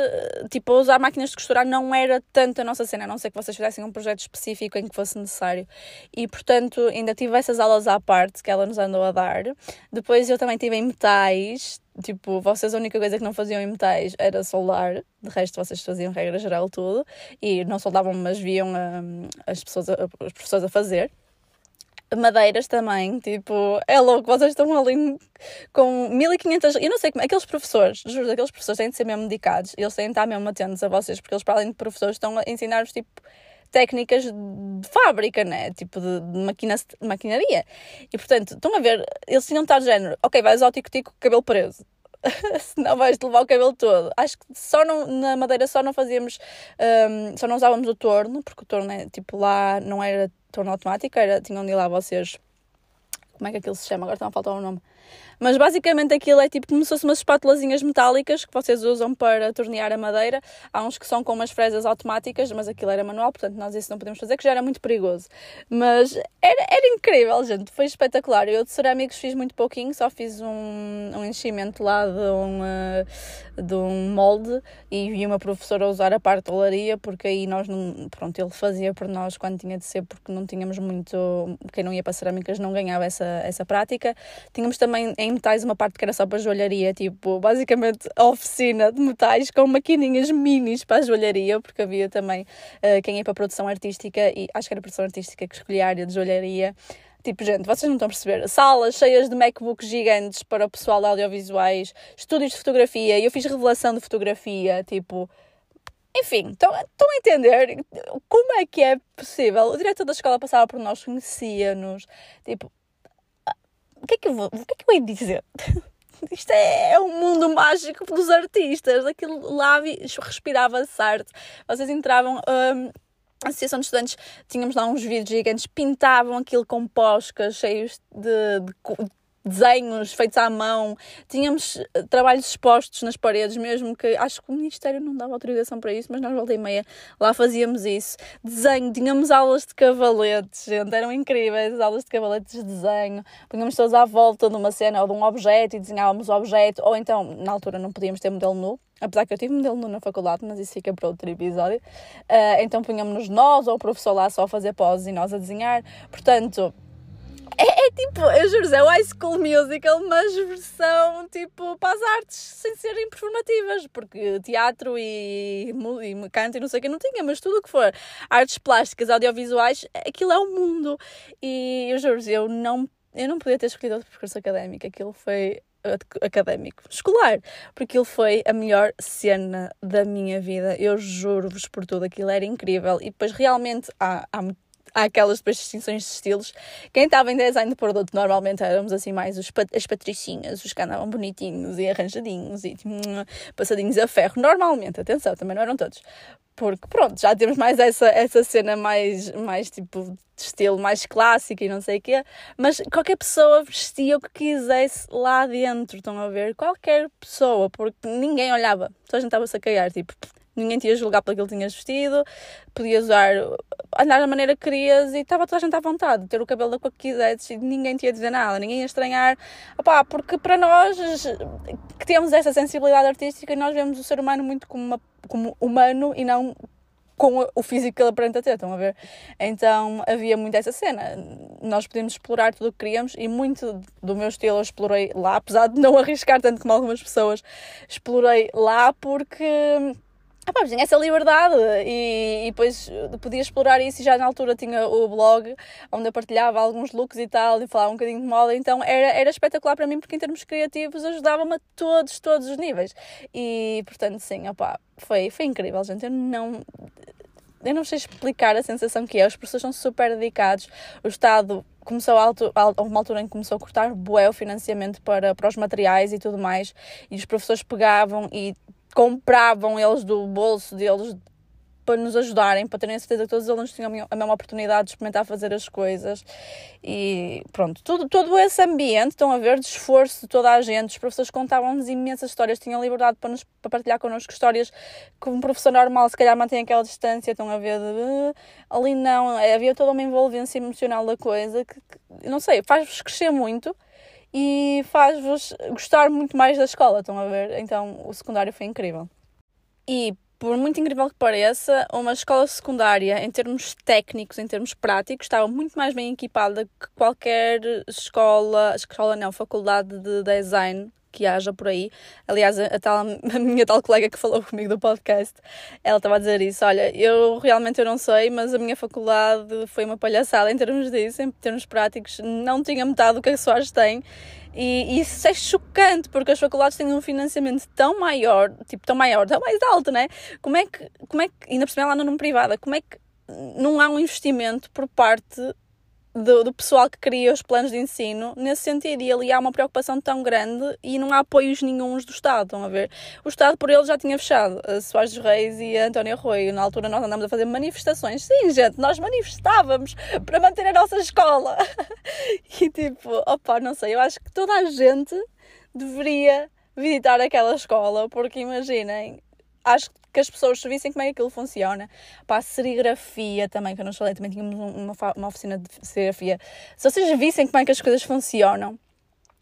[0.49, 3.31] tipo, a usar máquinas de costurar não era tanto a nossa cena, a não ser
[3.31, 5.67] que vocês fizessem um projeto específico em que fosse necessário.
[6.15, 9.43] E, portanto, ainda tive essas aulas à parte que ela nos andou a dar.
[9.91, 13.67] Depois eu também tive em metais, tipo, vocês a única coisa que não faziam em
[13.67, 17.05] metais era soldar, de resto vocês faziam regra geral tudo,
[17.41, 18.67] e não soldavam, mas viam
[19.47, 21.09] as, pessoas as professores a fazer
[22.17, 25.17] madeiras também, tipo, é louco, vocês estão ali
[25.73, 29.23] com 1500, eu não sei como, aqueles professores, juro, aqueles professores têm de ser mesmo
[29.23, 32.15] dedicados, eles têm de estar mesmo atentos a vocês, porque eles para além de professores
[32.15, 33.09] estão a ensinar-vos, tipo,
[33.71, 35.73] técnicas de fábrica, né?
[35.73, 37.65] Tipo, de, de, maquina, de maquinaria.
[38.11, 41.13] E, portanto, estão a ver, eles tinham de estar de género, ok, vais ao tico-tico
[41.19, 41.85] cabelo preso.
[42.59, 44.11] senão vais levar o cabelo todo.
[44.17, 46.39] Acho que só não, na Madeira só não fazíamos,
[47.09, 50.71] um, só não usávamos o torno, porque o torno é, tipo, lá não era torno
[50.71, 52.39] automático, era, tinham de ir lá vocês,
[53.33, 54.05] como é que aquilo se chama?
[54.05, 54.81] Agora estão a faltar o um nome
[55.39, 59.51] mas basicamente aquilo é tipo como se fossem umas espátulazinhas metálicas que vocês usam para
[59.53, 60.41] tornear a madeira.
[60.71, 63.89] Há uns que são com umas fresas automáticas, mas aquilo era manual, portanto nós isso
[63.91, 65.27] não podemos fazer, que já era muito perigoso.
[65.69, 68.47] Mas era, era incrível, gente, foi espetacular.
[68.47, 73.61] Eu de cerâmicos fiz muito pouquinho, só fiz um, um enchimento lá de um, uh,
[73.61, 77.67] de um molde e vi uma professora usar a parte da olaria, porque aí nós
[77.67, 78.07] não.
[78.09, 81.57] Pronto, ele fazia por nós quando tinha de ser, porque não tínhamos muito.
[81.73, 84.15] Quem não ia para cerâmicas não ganhava essa, essa prática.
[84.53, 88.91] Tínhamos também em metais uma parte que era só para joalharia, tipo, basicamente a oficina
[88.91, 93.31] de metais com maquininhas minis para a joalharia, porque havia também uh, quem ia para
[93.31, 96.13] a produção artística e acho que era a produção artística que escolhia a área de
[96.13, 96.75] joalharia.
[97.23, 98.47] Tipo, gente, vocês não estão a perceber.
[98.47, 103.45] Salas cheias de MacBooks gigantes para o pessoal de audiovisuais, estúdios de fotografia, eu fiz
[103.45, 105.27] revelação de fotografia, tipo.
[106.15, 107.83] Enfim, estão a entender
[108.29, 109.65] como é que é possível?
[109.65, 112.05] O diretor da escola passava por nós, conhecia-nos,
[112.45, 112.71] tipo,
[114.05, 115.43] o que é que eu vou, o que é que eu hei dizer?
[116.31, 119.03] Isto é, é um mundo mágico dos artistas.
[119.05, 119.81] Aquilo lá
[120.21, 121.31] respirava-se arte.
[121.67, 122.39] Vocês entravam.
[122.47, 122.91] Um,
[123.43, 128.59] a Associação de Estudantes, tínhamos lá uns vídeos gigantes, pintavam aquilo com poscas cheios de,
[128.61, 128.73] de
[129.45, 134.55] desenhos feitos à mão, tínhamos eh, trabalhos expostos nas paredes, mesmo que acho que o
[134.55, 136.83] Ministério não dava autorização para isso, mas nós volta e meia
[137.19, 138.17] lá fazíamos isso.
[138.43, 143.23] Desenho, tínhamos aulas de cavaletes, gente, eram incríveis as aulas de cavaletes de desenho.
[143.47, 146.81] Punhamos todos à volta de uma cena ou de um objeto e desenhávamos o objeto,
[146.83, 149.87] ou então, na altura não podíamos ter modelo nu, apesar que eu tive modelo nu
[149.87, 151.77] na faculdade, mas isso fica para outro episódio.
[151.77, 155.37] Uh, então punhamos nós ou o professor lá só a fazer poses e nós a
[155.37, 155.83] desenhar.
[156.09, 156.73] Portanto,
[157.57, 162.01] é, é, tipo, eu juro, é o High School Musical, mas versão tipo para as
[162.17, 166.99] artes sem serem performativas, porque teatro e, e canto e não sei o que não
[166.99, 167.91] tinha, mas tudo o que for
[168.29, 170.97] artes plásticas, audiovisuais, aquilo é o mundo.
[171.41, 175.61] E eu juro, eu não, eu não podia ter escolhido outro percurso académico, aquilo foi
[176.21, 177.39] académico, escolar,
[177.73, 180.75] porque ele foi a melhor cena da minha vida.
[180.77, 182.97] Eu juro-vos por tudo, aquilo era incrível.
[183.01, 184.41] E depois realmente há, há
[184.95, 186.53] há aquelas distinções de estilos.
[186.93, 190.81] Quem estava em design de produto normalmente éramos assim mais os, as patricinhas, os que
[190.81, 192.89] andavam bonitinhos e arranjadinhos e tipo,
[193.55, 194.41] passadinhos a ferro.
[194.41, 196.01] Normalmente, atenção, também não eram todos.
[196.55, 201.63] Porque pronto, já temos mais essa, essa cena mais, mais tipo de estilo mais clássico
[201.63, 202.23] e não sei o quê,
[202.57, 206.55] mas qualquer pessoa vestia o que quisesse lá dentro, estão a ver?
[206.55, 210.13] Qualquer pessoa, porque ninguém olhava, só a gente estava-se a cagar, tipo,
[210.55, 212.23] ninguém te ia julgar pelo que ele tinhas vestido,
[212.73, 213.33] podias usar,
[213.97, 216.71] andar da maneira que querias e estava toda a gente à vontade, ter o cabelo
[216.71, 219.37] da cor que quisesse e ninguém te ia dizer nada, ninguém ia estranhar,
[219.77, 220.97] opá, porque para nós
[221.99, 226.13] que temos essa sensibilidade artística, nós vemos o ser humano muito como, uma, como humano
[226.15, 226.55] e não
[227.17, 228.95] com o físico que ele aparenta ter, estão a ver?
[229.39, 231.01] Então havia muito essa cena.
[231.61, 235.37] Nós podíamos explorar tudo o que queríamos e muito do meu estilo eu explorei lá,
[235.37, 237.43] apesar de não arriscar tanto como algumas pessoas,
[237.87, 239.95] explorei lá porque
[240.47, 241.55] ah, pá, tinha essa liberdade
[241.85, 245.55] e, e, depois podia explorar isso e já na altura tinha o blog
[245.91, 249.07] onde eu partilhava alguns looks e tal e falava um bocadinho de moda, então era,
[249.07, 252.93] era espetacular para mim porque em termos criativos ajudava-me a todos, todos os níveis.
[253.33, 256.61] E portanto sim, opá, foi, foi incrível gente, eu não
[257.63, 260.69] eu não sei explicar a sensação que é, os professores são super dedicados,
[261.03, 265.01] o Estado começou a houve uma altura em que começou a cortar bué o financiamento
[265.01, 266.75] para, para os materiais e tudo mais,
[267.09, 268.55] e os professores pegavam e
[268.95, 271.15] compravam eles do bolso deles
[271.85, 274.91] para nos ajudarem, para terem certeza que todos os alunos tinham a mesma oportunidade de
[274.93, 276.25] experimentar fazer as coisas.
[276.83, 280.91] E pronto, todo, todo esse ambiente, estão a ver, de esforço de toda a gente.
[280.91, 284.71] Os professores contavam-nos imensas histórias, tinham liberdade para, nos, para partilhar connosco histórias
[285.21, 287.31] que um professor normal, se calhar, mantém aquela distância.
[287.31, 288.33] Estão a ver, de, uh,
[288.69, 293.29] ali não, havia toda uma envolvência emocional da coisa que, que não sei, faz-vos crescer
[293.29, 293.75] muito
[294.37, 297.57] e faz-vos gostar muito mais da escola, estão a ver?
[297.57, 299.09] Então o secundário foi incrível.
[299.87, 305.23] E por muito incrível que pareça, uma escola secundária, em termos técnicos, em termos práticos,
[305.23, 311.53] estava muito mais bem equipada que qualquer escola, escola não, faculdade de design que haja
[311.53, 311.89] por aí.
[312.27, 312.97] Aliás, a, tal,
[313.33, 315.33] a minha tal colega que falou comigo do podcast,
[315.81, 316.65] ela estava a dizer isso.
[316.65, 320.91] Olha, eu realmente eu não sei, mas a minha faculdade foi uma palhaçada em termos
[320.91, 324.03] disso, em termos práticos, não tinha metade do que a Soares tem.
[324.53, 328.95] E, e isso é chocante, porque as faculdades têm um financiamento tão maior, tipo, tão
[328.95, 330.07] maior, tão mais alto, né?
[330.41, 332.97] Como é que, como é que ainda por cima lá numa privada, como é que
[333.57, 335.41] não há um investimento por parte
[336.15, 339.01] do, do, pessoal que cria os planos de ensino nesse sentido.
[339.01, 342.45] E ali há uma preocupação tão grande e não há apoios nenhums do Estado.
[342.45, 342.89] Estão a ver?
[343.25, 346.53] O Estado por ele já tinha fechado a Soares dos Reis e a António Arroio.
[346.53, 348.23] Na altura nós andamos a fazer manifestações.
[348.23, 351.57] Sim, gente, nós manifestávamos para manter a nossa escola.
[352.61, 355.15] e tipo, opa, não sei, eu acho que toda a gente
[355.73, 359.21] deveria visitar aquela escola, porque imaginem,
[359.63, 361.89] acho que as pessoas vissem como é que aquilo funciona.
[362.25, 366.39] Para a serigrafia também, que eu não falei, também tínhamos uma, uma oficina de serigrafia.
[366.77, 368.79] Se vocês vissem como é que as coisas funcionam,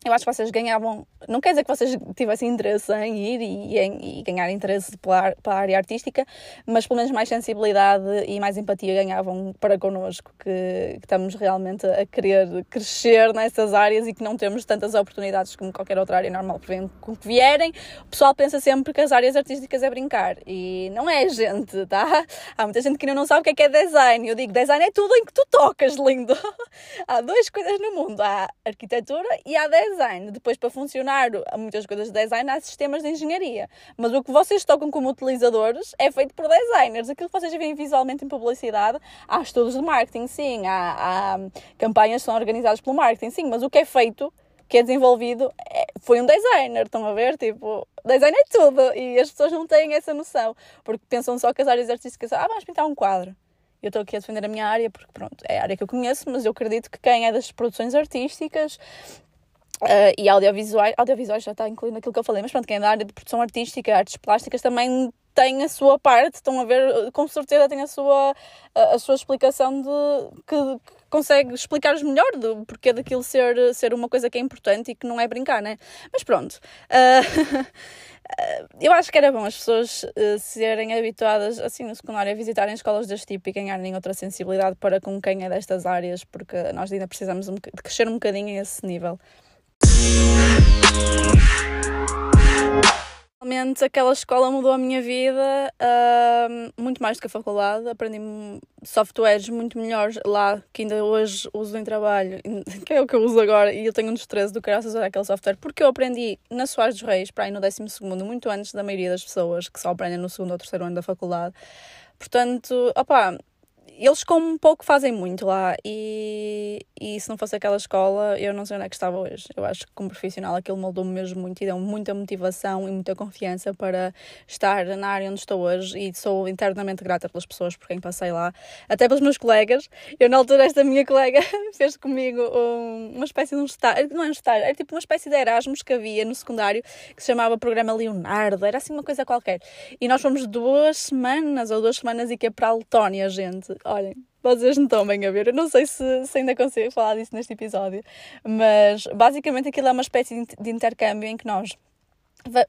[0.05, 1.07] eu acho que vocês ganhavam.
[1.27, 5.33] Não quer dizer que vocês tivessem interesse em ir e, em, e ganhar interesse pela,
[5.41, 6.25] pela área artística,
[6.65, 11.85] mas pelo menos mais sensibilidade e mais empatia ganhavam para connosco, que, que, estamos realmente
[11.85, 16.29] a querer crescer nessas áreas e que não temos tantas oportunidades como qualquer outra área
[16.29, 16.59] normal.
[16.99, 20.37] Com que vierem, o pessoal pensa sempre que as áreas artísticas é brincar.
[20.45, 22.25] E não é, gente, tá?
[22.57, 24.27] Há muita gente que ainda não sabe o que é, que é design.
[24.27, 26.35] Eu digo, design é tudo em que tu tocas, lindo.
[27.07, 30.31] há duas coisas no mundo: há arquitetura e há design design.
[30.31, 33.69] Depois, para funcionar muitas coisas de design, há sistemas de engenharia.
[33.97, 37.09] Mas o que vocês tocam como utilizadores é feito por designers.
[37.09, 40.95] Aquilo que vocês veem visualmente em publicidade, há estudos de marketing, sim, há,
[41.35, 41.39] há
[41.77, 44.33] campanhas que são organizadas pelo marketing, sim, mas o que é feito
[44.67, 47.37] que é desenvolvido é, foi um designer, estão a ver?
[47.37, 51.61] Tipo, design é tudo e as pessoas não têm essa noção porque pensam só que
[51.61, 53.35] as áreas artísticas ah, vamos pintar um quadro.
[53.83, 55.87] Eu estou aqui a defender a minha área porque, pronto, é a área que eu
[55.87, 58.79] conheço, mas eu acredito que quem é das produções artísticas
[59.83, 62.79] Uh, e audiovisuais, audiovisuais já está incluído naquilo que eu falei, mas pronto, quem é
[62.79, 67.11] da área de produção artística, artes plásticas também tem a sua parte, estão a ver,
[67.11, 68.33] com certeza tem a sua,
[68.73, 73.93] a, a sua explicação de que, que consegue explicar-vos melhor do porquê daquilo ser, ser
[73.93, 75.77] uma coisa que é importante e que não é brincar, né?
[76.11, 76.59] Mas pronto.
[76.89, 77.65] Uh,
[78.79, 82.73] eu acho que era bom as pessoas uh, serem habituadas, assim, no secundário, a visitarem
[82.73, 86.91] escolas deste tipo e ganharem outra sensibilidade para com quem é destas áreas, porque nós
[86.91, 89.19] ainda precisamos de crescer um bocadinho a esse nível.
[93.43, 97.87] Realmente aquela escola mudou a minha vida uh, muito mais do que a faculdade.
[97.89, 98.17] Aprendi
[98.83, 102.39] softwares muito melhores lá que ainda hoje uso em trabalho,
[102.85, 105.05] que é o que eu uso agora, e eu tenho um estresse do graças a
[105.05, 108.49] aquele software, porque eu aprendi na Soares dos Reis, para aí no 12 segundo, muito
[108.49, 111.53] antes da maioria das pessoas que só aprendem no segundo ou terceiro ano da faculdade.
[112.17, 113.37] Portanto, opá,
[113.97, 118.53] eles com um pouco fazem muito lá e, e se não fosse aquela escola eu
[118.53, 119.45] não sei onde é que estava hoje.
[119.55, 123.15] Eu acho que como profissional aquilo moldou-me mesmo muito e deu muita motivação e muita
[123.15, 124.13] confiança para
[124.47, 128.31] estar na área onde estou hoje e sou internamente grata pelas pessoas por quem passei
[128.31, 128.53] lá,
[128.89, 129.89] até pelos meus colegas.
[130.19, 131.39] Eu na altura esta minha colega
[131.73, 134.99] fez comigo um, uma espécie de um estágio, não é um estágio, era tipo uma
[134.99, 136.81] espécie de Erasmus que havia no secundário
[137.15, 139.59] que se chamava Programa Leonardo, era assim uma coisa qualquer.
[140.01, 143.73] E nós fomos duas semanas ou duas semanas e que é para a Letónia, gente
[143.85, 145.47] olhem, vocês não estão bem a ver.
[145.47, 148.03] Eu não sei se, se ainda consigo falar disso neste episódio,
[148.43, 151.77] mas basicamente aquilo é uma espécie de intercâmbio em que nós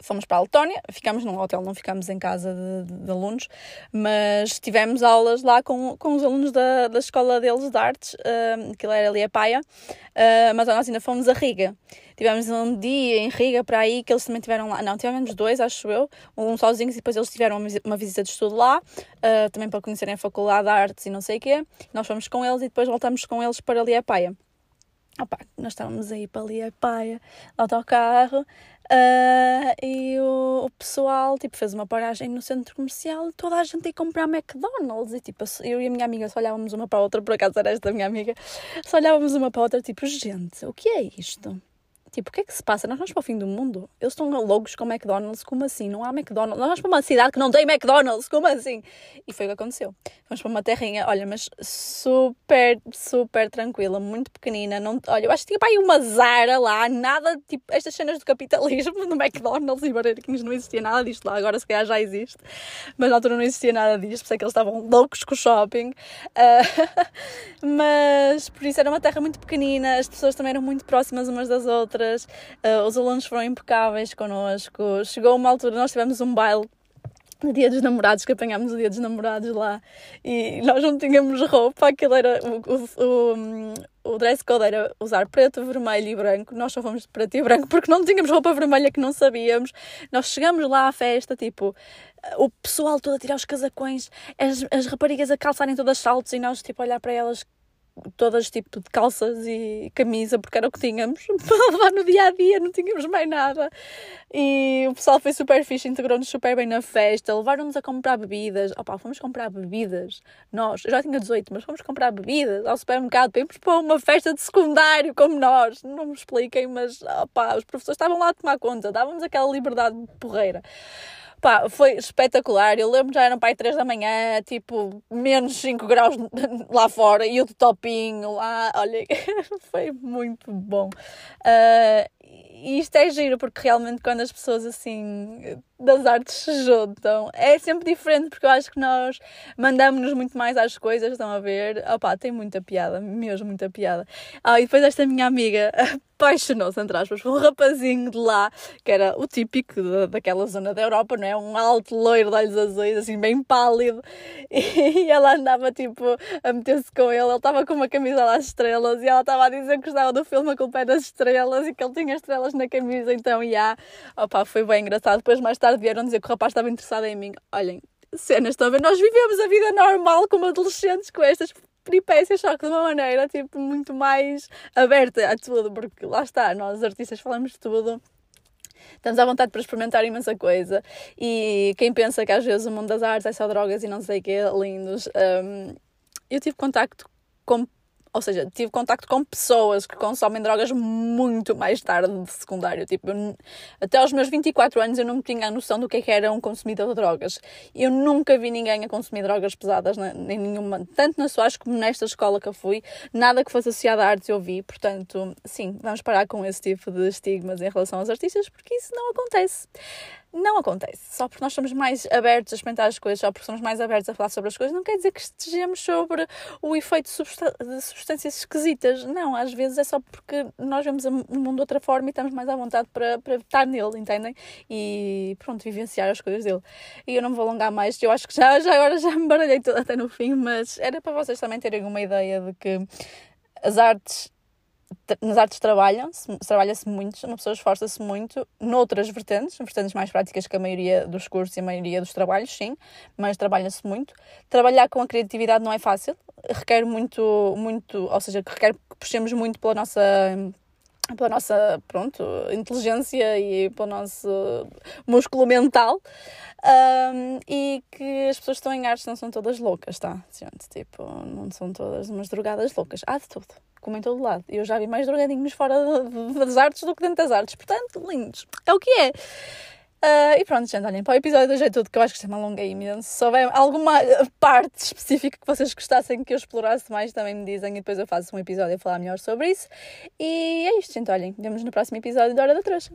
[0.02, 3.48] fomos para a Letónia, ficámos num hotel, não ficámos em casa de, de, de, alunos,
[3.92, 8.72] mas tivemos aulas lá com, com os alunos da, da escola deles de artes, uh,
[8.72, 11.76] aquilo era ali a Paia, uh, mas nós ainda fomos a Riga.
[12.16, 15.60] Tivemos um dia em Riga para aí que eles também tiveram lá, não, tivemos dois,
[15.60, 19.68] acho eu, um sozinhos e depois eles tiveram uma visita de estudo lá, uh, também
[19.68, 21.66] para conhecerem a Faculdade de Artes e não sei o quê.
[21.92, 24.34] Nós fomos com eles e depois voltamos com eles para ali a Paia.
[25.20, 27.20] Opa, nós estávamos aí para ali a Paia,
[27.56, 28.44] autocarro,
[28.90, 33.64] Uh, e o, o, pessoal tipo, fez uma paragem no centro comercial e toda a
[33.64, 35.14] gente ia comprar McDonald's.
[35.14, 37.58] E tipo, eu e a minha amiga só olhávamos uma para a outra, por acaso
[37.58, 38.34] era esta minha amiga,
[38.84, 41.60] só olhávamos uma para a outra, tipo, gente, o que é isto?
[42.14, 42.86] Tipo, o que é que se passa?
[42.86, 43.90] Nós vamos para o fim do mundo?
[44.00, 45.42] Eles estão loucos com McDonald's?
[45.42, 45.88] Como assim?
[45.88, 46.60] Não há McDonald's?
[46.60, 48.28] Nós vamos para uma cidade que não tem McDonald's?
[48.28, 48.84] Como assim?
[49.26, 49.92] E foi o que aconteceu.
[50.28, 54.78] Vamos para uma terrinha, olha, mas super, super tranquila, muito pequenina.
[54.78, 58.20] Não, olha, eu acho que tinha para aí uma Zara lá, nada, tipo, estas cenas
[58.20, 61.36] do capitalismo no McDonald's e Kings não existia nada disto lá.
[61.36, 62.38] Agora se calhar já existe,
[62.96, 65.90] mas na altura não existia nada disto, é que eles estavam loucos com o shopping.
[65.90, 71.28] Uh, mas por isso era uma terra muito pequenina, as pessoas também eram muito próximas
[71.28, 72.03] umas das outras
[72.64, 75.04] uh, os alunos foram impecáveis connosco.
[75.04, 76.68] Chegou uma altura, nós tivemos um baile
[77.44, 79.80] no dia dos namorados, que apanhámos o dia dos namorados lá
[80.24, 83.74] e nós não tínhamos roupa, aquilo era o, o,
[84.12, 87.42] o, dress code era usar preto, vermelho e branco, nós só fomos de preto e
[87.42, 89.72] branco porque não tínhamos roupa vermelha que não sabíamos.
[90.10, 91.74] Nós chegamos lá à festa, tipo,
[92.38, 96.38] o pessoal todo a tirar os casacões, as, as raparigas a calçarem todas saltos e
[96.38, 97.44] nós, tipo, a olhar para elas
[98.16, 102.24] todas tipo de calças e camisa, porque era o que tínhamos para levar no dia
[102.24, 103.70] a dia, não tínhamos mais nada.
[104.32, 108.72] E o pessoal foi super fixe, integrou-nos super bem na festa, levaram-nos a comprar bebidas.
[108.76, 110.20] Opa, fomos comprar bebidas.
[110.52, 114.00] Nós, eu já tinha 18, mas fomos comprar bebidas ao supermercado para irmos para uma
[114.00, 115.82] festa de secundário como nós.
[115.82, 119.96] Não me expliquem, mas opa, os professores estavam lá a tomar conta, dávamos aquela liberdade
[120.18, 120.62] porreira.
[121.44, 122.78] Pá, foi espetacular.
[122.78, 126.16] Eu lembro já eram para aí 3 da manhã, tipo, menos 5 graus
[126.72, 128.72] lá fora e o de topinho lá.
[128.74, 129.04] Olha,
[129.70, 130.88] foi muito bom.
[131.44, 137.30] Uh, e isto é giro porque realmente quando as pessoas assim das artes se juntam
[137.34, 139.18] é sempre diferente porque eu acho que nós
[139.56, 141.84] mandamos-nos muito mais às coisas, estão a ver?
[141.92, 144.06] Opá, tem muita piada, mesmo muita piada.
[144.42, 145.72] Ah, e depois esta minha amiga
[146.18, 148.50] apaixonou-se, entre aspas, por um rapazinho de lá,
[148.84, 151.36] que era o típico daquela zona da Europa, não é?
[151.36, 154.02] Um alto loiro de olhos azuis, assim, bem pálido.
[155.04, 156.04] E ela andava, tipo,
[156.42, 157.24] a meter-se com ele.
[157.24, 160.24] Ele estava com uma camisola às estrelas e ela estava a dizer que gostava do
[160.24, 163.12] filme A Culpa é das Estrelas e que ele tinha estrelas na camisa.
[163.12, 163.76] Então, já, yeah,
[164.16, 165.18] opá, foi bem engraçado.
[165.18, 167.32] Depois, mais tarde, vieram dizer que o rapaz estava interessado em mim.
[167.50, 167.80] Olhem,
[168.14, 168.82] cenas, ver?
[168.82, 173.26] Nós vivemos a vida normal como adolescentes com estas peripécias, só que de uma maneira
[173.28, 178.00] tipo, muito mais aberta a tudo, porque lá está, nós artistas falamos de tudo.
[178.96, 180.82] Estamos à vontade para experimentar imensa coisa.
[181.18, 184.02] E quem pensa que às vezes o mundo das artes é só drogas e não
[184.02, 185.08] sei o que, lindos.
[185.42, 185.74] Um,
[186.30, 187.08] eu tive contacto
[187.46, 187.66] com
[188.14, 192.86] ou seja, tive contacto com pessoas que consomem drogas muito mais tarde de secundário.
[192.86, 193.08] Tipo,
[193.80, 196.30] até aos meus 24 anos eu não tinha a noção do que, é que era
[196.30, 197.40] um consumidor de drogas.
[197.74, 202.04] Eu nunca vi ninguém a consumir drogas pesadas, nem nenhuma, tanto na SOAS como nesta
[202.04, 202.84] escola que eu fui.
[203.12, 204.62] Nada que fosse associado a artes eu vi.
[204.62, 208.92] Portanto, sim, vamos parar com esse tipo de estigmas em relação aos artistas, porque isso
[208.94, 209.66] não acontece
[210.34, 211.16] não acontece.
[211.16, 214.08] Só porque nós somos mais abertos a experimentar as coisas, só porque somos mais abertos
[214.08, 216.26] a falar sobre as coisas, não quer dizer que estejamos sobre
[216.60, 219.04] o efeito de substâncias esquisitas.
[219.04, 222.32] Não, às vezes é só porque nós vemos o mundo de outra forma e estamos
[222.32, 224.34] mais à vontade para, para estar nele, entendem?
[224.68, 226.60] E pronto, vivenciar as coisas dele.
[227.06, 229.28] E eu não me vou alongar mais, eu acho que já, já agora já me
[229.28, 232.86] baralhei toda até no fim, mas era para vocês também terem uma ideia de que
[233.62, 234.33] as artes
[235.20, 240.56] nas artes trabalham-se, trabalha-se muito, uma pessoa esforça-se muito noutras vertentes, vertentes mais práticas que
[240.56, 242.76] a maioria dos cursos e a maioria dos trabalhos, sim,
[243.16, 244.14] mas trabalha-se muito.
[244.48, 246.16] Trabalhar com a criatividade não é fácil,
[246.50, 250.10] requer muito, muito, ou seja, requer que puxemos muito pela nossa
[251.16, 254.26] pela nossa, pronto, inteligência e pelo nosso
[255.06, 256.00] músculo mental
[256.64, 260.24] um, e que as pessoas que estão em artes não são todas loucas, tá?
[260.32, 263.02] Gente, tipo, não são todas umas drogadas loucas.
[263.06, 263.46] Há de tudo
[263.84, 264.44] como em todo lado.
[264.48, 265.74] Eu já vi mais drogadinhos fora
[266.34, 267.54] das artes do que dentro das artes.
[267.54, 268.46] Portanto, lindos.
[268.66, 269.12] É o que é.
[270.04, 272.18] Uh, e pronto, gente, olhem, para o episódio hoje é tudo, que eu acho que
[272.18, 273.08] isto é uma longa imenso.
[273.08, 273.92] Se houver alguma
[274.38, 278.06] parte específica que vocês gostassem que eu explorasse mais, também me dizem e depois eu
[278.06, 279.66] faço um episódio a falar melhor sobre isso.
[280.18, 282.92] E é isto, gente, olhem, vemos no próximo episódio da Hora da Trouxa.